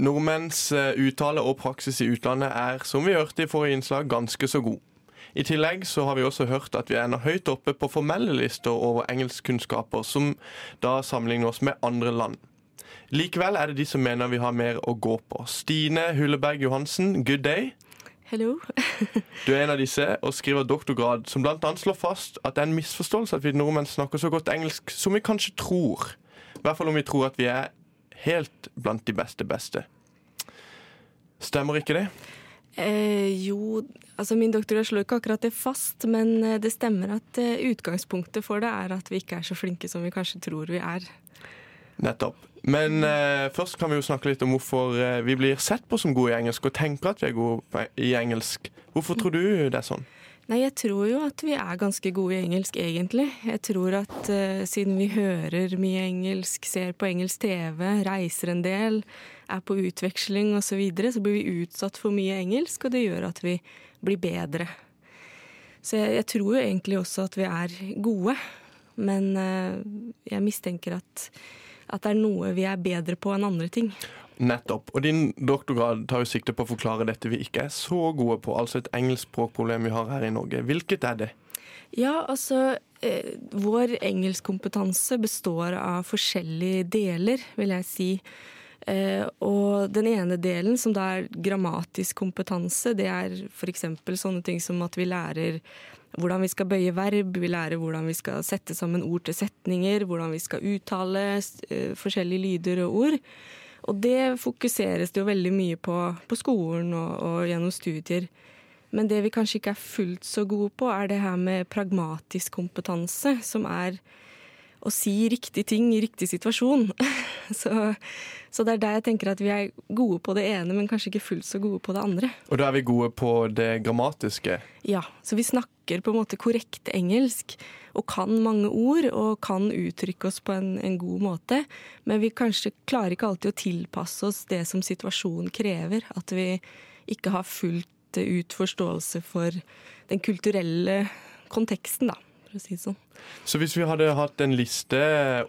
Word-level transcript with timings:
Nordmenns 0.00 0.70
eh, 0.72 0.94
uttale 0.96 1.42
og 1.44 1.58
praksis 1.60 2.00
i 2.00 2.08
utlandet 2.08 2.48
er, 2.56 2.84
som 2.88 3.04
vi 3.04 3.12
hørte 3.12 3.44
i 3.44 3.50
forrige 3.50 3.76
innslag, 3.76 4.08
ganske 4.08 4.48
så 4.48 4.62
god. 4.64 4.78
I 5.34 5.44
tillegg 5.46 5.84
så 5.86 6.04
har 6.08 6.16
vi 6.16 6.24
også 6.26 6.46
hørt 6.50 6.74
at 6.74 6.90
vi 6.90 6.96
er 6.96 7.04
enda 7.04 7.20
høyt 7.22 7.48
oppe 7.52 7.74
på 7.76 7.90
formelle 7.92 8.32
lister 8.34 8.72
over 8.72 9.04
engelskkunnskaper, 9.12 10.02
som 10.02 10.32
da 10.82 11.00
sammenligner 11.06 11.52
oss 11.52 11.60
med 11.62 11.78
andre 11.86 12.10
land. 12.10 12.40
Likevel 13.10 13.58
er 13.58 13.70
det 13.70 13.76
de 13.76 13.86
som 13.86 14.02
mener 14.02 14.30
vi 14.30 14.40
har 14.42 14.54
mer 14.56 14.80
å 14.88 14.94
gå 14.94 15.18
på. 15.30 15.44
Stine 15.46 16.10
Hulleberg 16.16 16.62
Johansen, 16.64 17.24
good 17.24 17.44
day. 17.46 17.72
Hello. 18.30 18.56
Du 19.46 19.52
er 19.52 19.64
en 19.64 19.72
av 19.72 19.80
disse 19.80 20.04
og 20.22 20.34
skriver 20.36 20.66
doktorgrad 20.68 21.26
som 21.30 21.42
bl.a. 21.42 21.70
slår 21.76 21.96
fast 21.98 22.38
at 22.44 22.54
det 22.54 22.62
er 22.62 22.68
en 22.68 22.76
misforståelse 22.76 23.36
at 23.36 23.44
vi 23.44 23.52
nordmenn 23.56 23.88
snakker 23.90 24.22
så 24.22 24.30
godt 24.30 24.50
engelsk 24.52 24.92
som 24.94 25.16
vi 25.16 25.22
kanskje 25.24 25.56
tror. 25.58 26.12
I 26.54 26.62
hvert 26.62 26.78
fall 26.78 26.92
om 26.92 26.98
vi 26.98 27.06
tror 27.06 27.26
at 27.26 27.38
vi 27.40 27.48
er 27.50 27.72
helt 28.24 28.70
blant 28.78 29.06
de 29.06 29.16
beste 29.16 29.46
beste. 29.48 29.82
Stemmer 31.40 31.80
ikke 31.80 31.96
det? 31.96 32.06
Eh, 32.78 33.32
jo, 33.42 33.82
altså 34.20 34.36
min 34.38 34.52
doktorgrad 34.54 34.86
slår 34.86 35.04
ikke 35.04 35.18
akkurat 35.18 35.42
det 35.42 35.52
fast, 35.56 36.06
men 36.06 36.44
eh, 36.44 36.60
det 36.62 36.70
stemmer 36.74 37.16
at 37.16 37.40
eh, 37.40 37.64
utgangspunktet 37.72 38.46
for 38.46 38.62
det 38.62 38.70
er 38.70 38.94
at 38.94 39.10
vi 39.10 39.18
ikke 39.18 39.40
er 39.40 39.48
så 39.48 39.56
flinke 39.58 39.90
som 39.90 40.04
vi 40.06 40.12
kanskje 40.14 40.42
tror 40.46 40.70
vi 40.70 40.78
er. 40.78 41.08
Nettopp. 42.00 42.38
Men 42.62 43.02
eh, 43.04 43.48
først 43.56 43.78
kan 43.80 43.90
vi 43.90 43.98
jo 43.98 44.04
snakke 44.04 44.30
litt 44.30 44.44
om 44.44 44.54
hvorfor 44.54 44.96
eh, 45.00 45.20
vi 45.24 45.36
blir 45.40 45.60
sett 45.60 45.86
på 45.88 45.98
som 45.98 46.14
gode 46.14 46.34
i 46.34 46.38
engelsk, 46.38 46.68
og 46.68 46.76
tenker 46.76 47.14
at 47.14 47.24
vi 47.24 47.30
er 47.30 47.36
gode 47.36 47.86
i 47.96 48.14
engelsk. 48.20 48.70
Hvorfor 48.92 49.18
tror 49.18 49.34
du 49.34 49.42
det 49.42 49.78
er 49.80 49.86
sånn? 49.86 50.04
Nei, 50.50 50.64
jeg 50.64 50.72
tror 50.80 51.04
jo 51.06 51.18
at 51.22 51.44
vi 51.46 51.52
er 51.54 51.76
ganske 51.78 52.10
gode 52.10 52.34
i 52.34 52.42
engelsk, 52.42 52.74
egentlig. 52.82 53.28
Jeg 53.46 53.60
tror 53.68 54.00
at 54.00 54.30
uh, 54.34 54.62
siden 54.66 54.96
vi 54.98 55.06
hører 55.12 55.76
mye 55.78 56.00
engelsk, 56.08 56.66
ser 56.66 56.90
på 56.98 57.06
engelsk 57.06 57.44
TV, 57.44 57.84
reiser 58.02 58.50
en 58.50 58.64
del, 58.64 58.98
er 59.46 59.60
på 59.62 59.76
utveksling 59.78 60.56
osv., 60.58 60.72
så, 60.72 60.78
videre, 60.80 61.12
så 61.14 61.22
blir 61.22 61.36
vi 61.38 61.62
utsatt 61.62 62.00
for 62.02 62.10
mye 62.16 62.40
engelsk, 62.42 62.82
og 62.82 62.96
det 62.96 63.04
gjør 63.04 63.28
at 63.28 63.38
vi 63.46 63.54
blir 64.02 64.18
bedre. 64.18 64.66
Så 65.86 66.00
jeg, 66.00 66.18
jeg 66.18 66.28
tror 66.34 66.48
jo 66.56 66.64
egentlig 66.64 66.98
også 66.98 67.28
at 67.30 67.38
vi 67.38 67.46
er 67.46 67.76
gode, 68.02 68.34
men 68.98 69.30
uh, 69.38 69.78
jeg 70.26 70.42
mistenker 70.42 70.98
at, 70.98 71.28
at 71.94 72.02
det 72.02 72.16
er 72.16 72.24
noe 72.24 72.50
vi 72.58 72.66
er 72.66 72.82
bedre 72.90 73.14
på 73.14 73.36
enn 73.36 73.46
andre 73.52 73.70
ting. 73.70 73.94
Nettopp. 74.40 74.90
Og 74.96 75.04
din 75.04 75.30
doktorgrad 75.36 76.06
tar 76.08 76.24
jo 76.24 76.28
sikte 76.28 76.54
på 76.56 76.64
å 76.64 76.70
forklare 76.72 77.06
dette 77.08 77.28
vi 77.28 77.42
ikke 77.44 77.66
er 77.66 77.74
så 77.74 78.10
gode 78.16 78.38
på, 78.44 78.56
altså 78.56 78.80
et 78.80 78.88
engelskspråkproblem 78.96 79.88
vi 79.88 79.92
har 79.94 80.08
her 80.08 80.24
i 80.24 80.32
Norge. 80.34 80.62
Hvilket 80.64 81.04
er 81.04 81.18
det? 81.24 81.30
Ja, 81.98 82.20
altså 82.30 82.76
eh, 83.02 83.34
Vår 83.50 83.96
engelskkompetanse 84.00 85.18
består 85.20 85.76
av 85.76 86.06
forskjellige 86.08 86.86
deler, 86.94 87.44
vil 87.58 87.74
jeg 87.74 87.88
si. 87.88 88.10
Eh, 88.88 89.26
og 89.44 89.92
den 89.92 90.08
ene 90.08 90.38
delen, 90.40 90.78
som 90.80 90.94
da 90.96 91.10
er 91.18 91.30
grammatisk 91.30 92.22
kompetanse, 92.22 92.94
det 92.96 93.08
er 93.12 93.34
f.eks. 93.50 93.88
sånne 94.22 94.44
ting 94.46 94.60
som 94.62 94.80
at 94.86 94.96
vi 94.96 95.08
lærer 95.10 95.60
hvordan 96.18 96.42
vi 96.42 96.50
skal 96.50 96.66
bøye 96.66 96.94
verb, 96.94 97.36
vi 97.38 97.50
lærer 97.50 97.78
hvordan 97.78 98.08
vi 98.10 98.16
skal 98.18 98.42
sette 98.46 98.74
sammen 98.74 99.04
ord 99.06 99.28
til 99.28 99.36
setninger, 99.36 100.06
hvordan 100.08 100.32
vi 100.34 100.40
skal 100.42 100.64
uttale 100.72 101.24
eh, 101.38 101.92
forskjellige 101.98 102.46
lyder 102.46 102.86
og 102.86 102.96
ord. 103.04 103.18
Og 103.88 104.00
det 104.02 104.36
fokuseres 104.40 105.12
det 105.12 105.22
jo 105.22 105.28
veldig 105.28 105.52
mye 105.54 105.80
på 105.80 105.96
på 106.28 106.38
skolen 106.38 106.92
og, 106.94 107.12
og, 107.20 107.38
gjennom 107.48 107.72
studier. 107.74 108.28
Men 108.90 109.08
det 109.10 109.20
vi 109.22 109.30
kanskje 109.30 109.60
ikke 109.60 109.74
er 109.74 109.82
fullt 109.82 110.26
så 110.26 110.44
gode 110.48 110.72
på, 110.74 110.88
er 110.90 111.10
det 111.10 111.20
her 111.22 111.36
med 111.38 111.68
pragmatisk 111.70 112.56
kompetanse, 112.58 113.36
som 113.46 113.68
er 113.70 114.00
å 114.80 114.90
si 114.92 115.12
riktig 115.30 115.66
ting 115.68 115.90
i 115.94 116.00
riktig 116.02 116.30
situasjon. 116.30 116.90
Så, 117.50 117.66
så, 118.54 118.62
det 118.62 118.76
er 118.76 118.78
der 118.78 118.92
jeg 118.94 119.02
tenker 119.08 119.32
at 119.32 119.40
vi 119.42 119.48
er 119.50 119.72
gode 119.90 120.20
på 120.22 120.36
det 120.38 120.44
ene, 120.52 120.70
men 120.70 120.86
kanskje 120.86 121.08
ikke 121.10 121.22
fullt 121.32 121.48
så 121.48 121.58
gode 121.58 121.80
på 121.82 121.90
det 121.96 122.04
andre. 122.06 122.28
Og 122.46 122.60
da 122.60 122.68
er 122.68 122.76
vi 122.76 122.84
gode 122.86 123.08
på 123.10 123.32
det 123.50 123.80
grammatiske? 123.82 124.60
Ja, 124.86 125.00
så 125.26 125.34
vi 125.34 125.42
snakker 125.48 125.79
på 125.98 126.12
en 126.12 126.20
måte 126.20 126.38
korrekt 126.38 126.92
engelsk 126.94 127.56
og 127.98 128.06
kan 128.06 128.30
mange 128.44 128.70
ord 128.70 129.08
og 129.10 129.40
kan 129.42 129.66
uttrykke 129.74 130.30
oss 130.30 130.38
på 130.38 130.54
en, 130.54 130.76
en 130.78 130.94
god 131.00 131.26
måte. 131.26 131.64
Men 132.06 132.22
vi 132.22 132.30
kanskje 132.30 132.70
klarer 132.86 133.16
ikke 133.16 133.32
alltid 133.32 133.50
å 133.50 133.60
tilpasse 133.64 134.30
oss 134.30 134.44
det 134.46 134.62
som 134.70 134.86
situasjonen 134.86 135.50
krever. 135.50 136.06
At 136.14 136.30
vi 136.30 136.54
ikke 137.10 137.34
har 137.34 137.48
fullt 137.48 138.22
ut 138.22 138.54
forståelse 138.54 139.26
for 139.26 139.58
den 140.10 140.22
kulturelle 140.22 141.02
konteksten, 141.50 142.14
da 142.14 142.18
si 142.58 142.78
sånn. 142.80 142.96
Så 143.44 143.60
hvis 143.60 143.76
vi 143.78 143.86
hadde 143.86 144.08
hatt 144.16 144.40
en 144.42 144.56
liste 144.58 145.00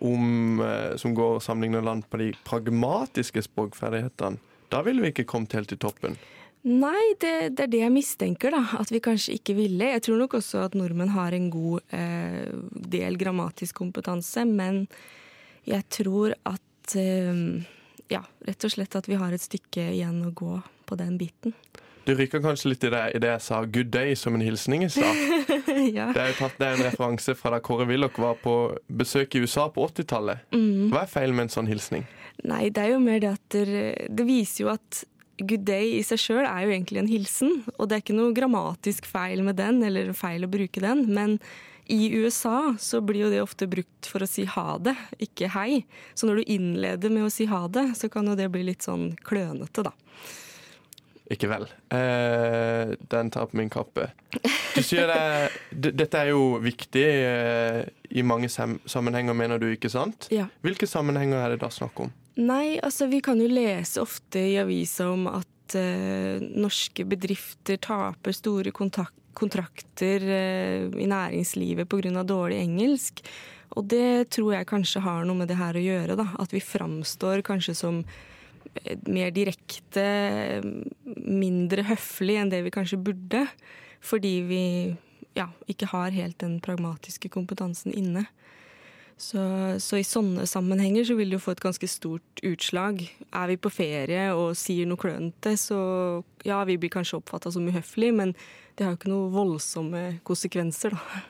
om, 0.03 0.59
eh, 0.61 0.97
som 0.97 1.15
går 1.15 1.39
sammenlignet 1.41 1.83
land 1.83 2.09
på 2.09 2.17
de 2.17 2.33
pragmatiske 2.45 3.41
språkferdighetene, 3.47 4.37
da 4.69 4.81
ville 4.83 5.01
vi 5.01 5.11
ikke 5.11 5.25
kommet 5.25 5.53
helt 5.53 5.69
til 5.69 5.77
toppen? 5.77 6.17
Nei, 6.61 7.15
det, 7.17 7.55
det, 7.57 7.65
er 7.65 7.71
det 7.73 7.79
jeg 7.81 7.93
mistenker, 7.93 8.53
da. 8.53 8.61
At 8.77 8.91
vi 8.93 9.01
kanskje 9.01 9.39
ikke 9.39 9.55
ville. 9.57 9.87
Jeg 9.95 10.03
tror 10.05 10.19
nok 10.21 10.35
også 10.37 10.65
at 10.67 10.77
nordmenn 10.77 11.13
har 11.15 11.33
en 11.33 11.49
god 11.53 11.81
eh, 11.97 12.51
del 12.93 13.17
grammatisk 13.17 13.79
kompetanse, 13.81 14.45
men 14.45 14.85
jeg 15.65 15.87
tror 15.89 16.37
at 16.45 16.97
eh, 16.97 17.45
Ja, 18.11 18.25
rett 18.43 18.65
og 18.67 18.73
slett 18.73 18.97
at 18.99 19.07
vi 19.07 19.15
har 19.15 19.31
et 19.31 19.41
stykke 19.41 19.87
igjen 19.93 20.19
å 20.27 20.33
gå 20.35 20.57
på 20.85 20.97
den 20.99 21.15
biten. 21.17 21.55
Du 22.03 22.11
rykker 22.17 22.41
kanskje 22.43 22.71
litt 22.71 22.83
i 22.83 22.89
det, 22.91 23.01
i 23.15 23.19
det 23.21 23.29
jeg 23.29 23.41
sa 23.45 23.61
'good 23.63 23.91
day' 23.93 24.15
som 24.15 24.35
en 24.35 24.41
hilsning 24.41 24.83
i 24.83 24.89
stad. 24.89 25.15
ja. 25.97 26.09
Det 26.11 26.21
er 26.21 26.31
jo 26.33 26.37
tatt, 26.39 26.57
det 26.57 26.67
en 26.67 26.83
referanse 26.87 27.35
fra 27.37 27.53
da 27.53 27.61
Kåre 27.61 27.85
Willoch 27.87 28.17
var 28.19 28.39
på 28.41 28.55
besøk 28.89 29.37
i 29.37 29.43
USA 29.45 29.69
på 29.69 29.85
80-tallet. 29.87 30.49
Mm. 30.51 30.89
Hva 30.91 31.05
er 31.05 31.13
feil 31.13 31.33
med 31.37 31.47
en 31.47 31.53
sånn 31.53 31.69
hilsning? 31.69 32.03
Nei, 32.43 32.69
det 32.73 32.83
er 32.83 32.95
jo 32.95 32.99
mer 33.03 33.21
det 33.21 33.31
at 33.35 33.53
det, 33.53 33.85
det 34.09 34.25
viser 34.25 34.65
jo 34.65 34.71
at 34.73 35.03
good 35.47 35.65
day 35.67 35.97
i 35.97 36.03
seg 36.05 36.21
sjøl 36.21 36.45
er 36.45 36.65
jo 36.65 36.73
egentlig 36.73 37.01
en 37.01 37.11
hilsen. 37.11 37.59
Og 37.77 37.89
det 37.89 37.97
er 37.97 38.05
ikke 38.05 38.17
noe 38.17 38.35
grammatisk 38.35 39.09
feil 39.09 39.43
med 39.45 39.59
den, 39.59 39.81
eller 39.87 40.13
feil 40.17 40.47
å 40.47 40.51
bruke 40.51 40.83
den. 40.83 41.05
Men 41.13 41.37
i 41.91 42.11
USA 42.15 42.75
så 42.79 43.01
blir 43.01 43.25
jo 43.25 43.31
det 43.33 43.41
ofte 43.43 43.67
brukt 43.67 44.07
for 44.07 44.23
å 44.23 44.29
si 44.29 44.45
ha 44.47 44.77
det, 44.79 44.93
ikke 45.19 45.49
hei. 45.55 45.81
Så 46.15 46.29
når 46.29 46.41
du 46.41 46.53
innleder 46.55 47.11
med 47.11 47.27
å 47.27 47.33
si 47.33 47.49
ha 47.51 47.65
det, 47.67 47.89
så 47.99 48.07
kan 48.11 48.29
jo 48.29 48.37
det 48.39 48.47
bli 48.53 48.63
litt 48.69 48.85
sånn 48.87 49.11
klønete, 49.27 49.83
da. 49.89 49.95
Ikke 51.31 51.47
vel. 51.47 51.67
Eh, 51.95 52.93
den 53.11 53.31
tar 53.31 53.47
på 53.47 53.59
min 53.59 53.71
kappe. 53.71 54.09
Du 54.75 54.81
sier 54.83 55.07
det, 55.07 55.91
Dette 55.95 56.19
er 56.19 56.31
jo 56.33 56.57
viktig 56.63 57.05
eh, 57.07 57.83
i 58.11 58.23
mange 58.23 58.51
sammenhenger, 58.51 59.35
mener 59.35 59.59
du, 59.59 59.69
ikke 59.71 59.91
sant? 59.91 60.27
Ja. 60.31 60.49
Hvilke 60.63 60.87
sammenhenger 60.87 61.39
er 61.39 61.55
det 61.55 61.61
da 61.63 61.71
snakk 61.71 62.03
om? 62.03 62.11
Nei, 62.39 62.79
altså 62.79 63.09
vi 63.11 63.19
kan 63.23 63.39
jo 63.41 63.49
lese 63.51 64.01
ofte 64.03 64.39
i 64.53 64.59
avisa 64.61 65.09
om 65.11 65.27
at 65.27 65.75
eh, 65.75 66.39
norske 66.39 67.03
bedrifter 67.07 67.79
taper 67.83 68.35
store 68.35 68.71
kontrakter 68.71 70.23
eh, 70.23 70.85
i 70.87 71.09
næringslivet 71.11 71.89
pga. 71.91 72.23
dårlig 72.23 72.61
engelsk. 72.61 73.23
Og 73.75 73.87
det 73.87 74.29
tror 74.35 74.53
jeg 74.55 74.67
kanskje 74.67 75.03
har 75.03 75.25
noe 75.25 75.43
med 75.43 75.47
det 75.51 75.59
her 75.59 75.75
å 75.75 75.83
gjøre, 75.83 76.17
da. 76.19 76.27
At 76.39 76.51
vi 76.55 76.63
framstår 76.63 77.43
kanskje 77.47 77.75
som 77.75 78.01
mer 79.07 79.31
direkte, 79.35 80.03
mindre 81.03 81.83
høflig 81.87 82.37
enn 82.39 82.51
det 82.51 82.63
vi 82.65 82.73
kanskje 82.73 82.99
burde. 82.99 83.45
Fordi 84.03 84.33
vi 84.47 84.63
ja, 85.37 85.47
ikke 85.71 85.91
har 85.91 86.15
helt 86.15 86.39
den 86.43 86.59
pragmatiske 86.63 87.31
kompetansen 87.31 87.93
inne. 87.95 88.25
Så, 89.21 89.41
så, 89.77 89.99
i 90.01 90.05
sånne 90.07 90.47
sammenhenger 90.49 91.05
så 91.05 91.15
vil 91.17 91.29
det 91.29 91.37
jo 91.37 91.43
få 91.43 91.53
et 91.53 91.61
ganske 91.61 91.87
stort 91.89 92.41
utslag. 92.47 93.03
Er 93.29 93.51
vi 93.51 93.57
på 93.61 93.69
ferie 93.69 94.31
og 94.33 94.55
sier 94.57 94.89
noe 94.89 94.97
klønete, 94.97 95.53
så 95.61 95.77
ja, 96.47 96.63
vi 96.65 96.79
blir 96.81 96.89
kanskje 96.93 97.19
oppfatta 97.19 97.51
som 97.53 97.67
uhøflige, 97.69 98.15
men 98.17 98.33
det 98.75 98.87
har 98.87 98.95
jo 98.95 98.99
ikke 98.99 99.11
noen 99.11 99.35
voldsomme 99.35 100.01
konsekvenser, 100.25 100.97
da. 100.97 101.21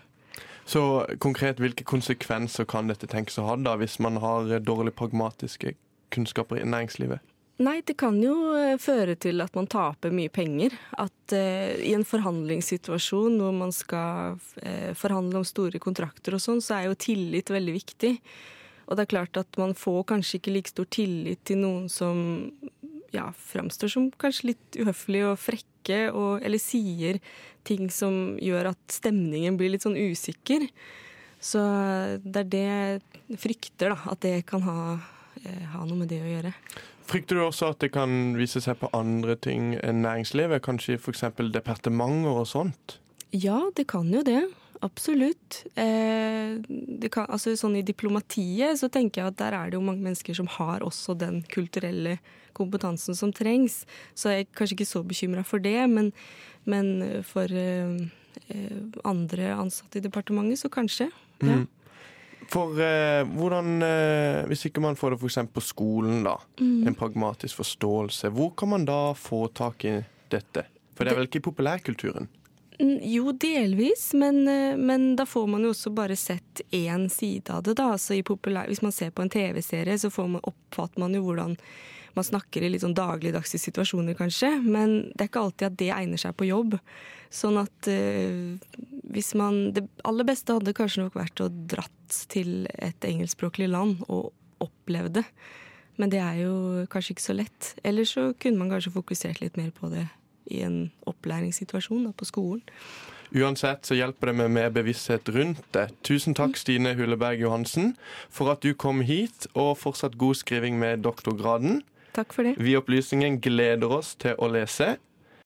Så 0.71 0.81
konkret, 1.19 1.59
hvilke 1.59 1.83
konsekvenser 1.83 2.67
kan 2.69 2.87
dette 2.87 3.09
tenkes 3.11 3.39
å 3.41 3.47
ha 3.49 3.57
da, 3.59 3.75
hvis 3.81 3.97
man 3.99 4.21
har 4.23 4.53
dårlig 4.63 4.93
pragmatiske 4.95 5.73
kunnskaper 6.15 6.61
i 6.61 6.67
næringslivet? 6.69 7.19
Nei, 7.61 7.81
det 7.85 7.93
kan 7.99 8.15
jo 8.23 8.55
eh, 8.57 8.77
føre 8.81 9.13
til 9.21 9.43
at 9.43 9.53
man 9.57 9.67
taper 9.69 10.13
mye 10.15 10.31
penger. 10.33 10.73
At 10.97 11.35
eh, 11.35 11.77
i 11.85 11.91
en 11.93 12.05
forhandlingssituasjon 12.07 13.37
hvor 13.37 13.53
man 13.53 13.73
skal 13.75 14.39
eh, 14.63 14.95
forhandle 14.97 15.41
om 15.41 15.45
store 15.45 15.81
kontrakter 15.83 16.37
og 16.37 16.41
sånn, 16.41 16.63
så 16.63 16.79
er 16.79 16.89
jo 16.89 16.97
tillit 16.97 17.53
veldig 17.53 17.75
viktig. 17.75 18.15
Og 18.87 18.97
det 18.97 19.05
er 19.05 19.11
klart 19.13 19.37
at 19.37 19.61
man 19.61 19.75
får 19.77 20.01
kanskje 20.09 20.39
ikke 20.39 20.55
like 20.55 20.73
stor 20.73 20.89
tillit 20.89 21.43
til 21.47 21.61
noen 21.61 21.85
som 21.91 22.49
ja, 23.13 23.29
framstår 23.37 23.93
som 23.93 24.09
kanskje 24.19 24.51
litt 24.51 24.81
uhøflige 24.81 25.29
og 25.29 25.39
frekke, 25.39 26.01
og, 26.15 26.41
eller 26.41 26.61
sier 26.61 27.21
ting 27.67 27.91
som 27.93 28.39
gjør 28.41 28.71
at 28.73 28.81
stemningen 28.89 29.57
blir 29.59 29.73
litt 29.73 29.85
sånn 29.85 29.99
usikker. 29.99 30.65
Så 31.41 31.61
det 32.25 32.43
er 32.43 32.51
det 32.53 32.67
jeg 32.67 33.41
frykter, 33.41 33.93
da. 33.93 34.13
At 34.13 34.21
det 34.25 34.35
kan 34.49 34.65
ha, 34.65 34.77
ha 35.43 35.83
noe 35.85 35.97
med 36.03 36.11
det 36.11 36.21
å 36.21 36.29
gjøre. 36.29 36.53
Frykter 37.11 37.37
du 37.37 37.43
også 37.43 37.71
at 37.73 37.81
det 37.83 37.91
kan 37.95 38.33
vise 38.37 38.61
seg 38.63 38.77
på 38.79 38.89
andre 38.95 39.35
ting 39.35 39.73
enn 39.81 40.03
næringslivet? 40.05 40.63
Kanskje 40.63 40.99
f.eks. 40.99 41.25
departementer 41.51 42.41
og 42.43 42.47
sånt? 42.47 42.97
Ja, 43.35 43.59
det 43.75 43.87
kan 43.91 44.11
jo 44.13 44.23
det. 44.27 44.43
absolutt. 44.81 45.63
Eh, 45.77 46.57
kan, 47.13 47.27
altså, 47.29 47.53
sånn 47.59 47.75
I 47.77 47.83
diplomatiet 47.85 48.79
så 48.79 48.89
tenker 48.89 49.21
jeg 49.21 49.29
at 49.29 49.37
der 49.37 49.53
er 49.53 49.69
det 49.69 49.77
jo 49.77 49.83
mange 49.85 50.01
mennesker 50.01 50.33
som 50.33 50.47
har 50.57 50.81
også 50.81 51.13
den 51.19 51.43
kulturelle 51.51 52.17
kompetansen 52.57 53.17
som 53.17 53.33
trengs. 53.33 53.83
Så 54.17 54.33
jeg 54.33 54.45
er 54.47 54.49
kanskje 54.57 54.79
ikke 54.79 54.89
så 54.89 55.03
bekymra 55.05 55.43
for 55.45 55.61
det, 55.61 55.77
men, 55.91 56.09
men 56.65 57.21
for 57.27 57.51
eh, 57.51 57.93
eh, 58.47 58.81
andre 59.05 59.53
ansatte 59.53 60.01
i 60.01 60.07
departementet 60.07 60.63
så 60.63 60.71
kanskje. 60.73 61.11
Ja. 61.43 61.61
Mm. 61.61 61.69
For 62.51 62.81
eh, 62.83 63.21
hvordan 63.37 63.79
eh, 63.85 64.41
Hvis 64.49 64.65
ikke 64.67 64.83
man 64.83 64.97
får 64.99 65.15
det 65.15 65.21
f.eks. 65.21 65.39
på 65.53 65.63
skolen, 65.63 66.25
da. 66.27 66.35
Mm. 66.59 66.87
En 66.89 66.97
pragmatisk 66.99 67.61
forståelse. 67.61 68.33
Hvor 68.35 68.51
kan 68.57 68.73
man 68.73 68.85
da 68.89 69.13
få 69.15 69.45
tak 69.55 69.85
i 69.87 69.97
dette? 70.31 70.67
For 70.95 71.07
det 71.07 71.13
er 71.13 71.21
vel 71.21 71.29
ikke 71.29 71.39
i 71.39 71.47
populærkulturen? 71.47 72.27
Jo, 72.81 73.31
delvis, 73.31 74.13
men, 74.17 74.47
eh, 74.47 74.75
men, 74.77 75.15
da 75.15 75.25
får 75.25 75.47
man 75.47 75.63
jo 75.63 75.71
også 75.71 75.93
bare 75.93 76.15
sett 76.17 76.63
én 76.71 77.07
side 77.09 77.53
av 77.53 77.63
det. 77.63 77.77
da. 77.77 77.91
Altså 77.93 78.17
populær, 78.25 78.67
hvis 78.67 78.81
man 78.81 78.91
ser 78.91 79.11
på 79.11 79.21
en 79.21 79.29
TV-serie, 79.29 79.97
så 79.99 80.11
man, 80.27 80.41
oppfatter 80.43 80.99
man 80.99 81.15
jo 81.15 81.23
hvordan 81.27 81.55
man 82.13 82.27
snakker 82.27 82.63
i 82.63 82.69
litt 82.69 82.83
sånn 82.83 82.97
dagligdagse 82.97 83.59
situasjoner, 83.61 84.17
kanskje. 84.17 84.49
Men 84.65 85.13
det 85.13 85.23
er 85.23 85.29
ikke 85.29 85.45
alltid 85.45 85.67
at 85.69 85.77
det 85.79 85.91
egner 85.95 86.19
seg 86.19 86.35
på 86.35 86.49
jobb. 86.49 86.75
Sånn 87.31 87.61
at 87.61 87.87
uh, 87.87 88.57
hvis 89.11 89.33
man 89.37 89.73
Det 89.75 89.85
aller 90.07 90.27
beste 90.27 90.55
hadde 90.55 90.75
kanskje 90.75 91.05
nok 91.05 91.17
vært 91.19 91.43
å 91.43 91.49
dratt 91.49 92.21
til 92.31 92.67
et 92.73 93.07
engelskspråklig 93.07 93.69
land 93.71 94.01
og 94.07 94.31
opplevd 94.63 95.19
det. 95.19 95.25
Men 95.99 96.11
det 96.11 96.21
er 96.23 96.41
jo 96.45 96.85
kanskje 96.91 97.15
ikke 97.15 97.27
så 97.27 97.35
lett. 97.37 97.73
Eller 97.83 98.07
så 98.07 98.31
kunne 98.39 98.61
man 98.61 98.71
kanskje 98.71 98.95
fokusert 98.95 99.41
litt 99.41 99.57
mer 99.59 99.71
på 99.75 99.91
det 99.91 100.07
i 100.51 100.61
en 100.65 100.91
opplæringssituasjon 101.07 102.07
da, 102.07 102.13
på 102.15 102.27
skolen. 102.27 102.63
Uansett 103.31 103.87
så 103.87 103.95
hjelper 103.95 104.31
det 104.31 104.35
med 104.41 104.51
mer 104.57 104.71
bevissthet 104.75 105.29
rundt 105.31 105.61
det. 105.75 105.85
Tusen 106.03 106.35
takk, 106.35 106.57
Stine 106.59 106.91
Huleberg 106.99 107.39
Johansen, 107.39 107.93
for 108.27 108.51
at 108.51 108.65
du 108.65 108.73
kom 108.75 108.99
hit, 109.07 109.47
og 109.55 109.77
fortsatt 109.79 110.17
god 110.19 110.41
skriving 110.41 110.75
med 110.81 111.05
doktorgraden. 111.05 111.79
Takk 112.11 112.35
for 112.35 112.43
det. 112.43 112.57
Vi 112.59 112.73
i 112.73 112.79
Opplysningen 112.79 113.39
gleder 113.39 113.93
oss 114.01 114.17
til 114.19 114.35
å 114.35 114.51
lese 114.51 114.97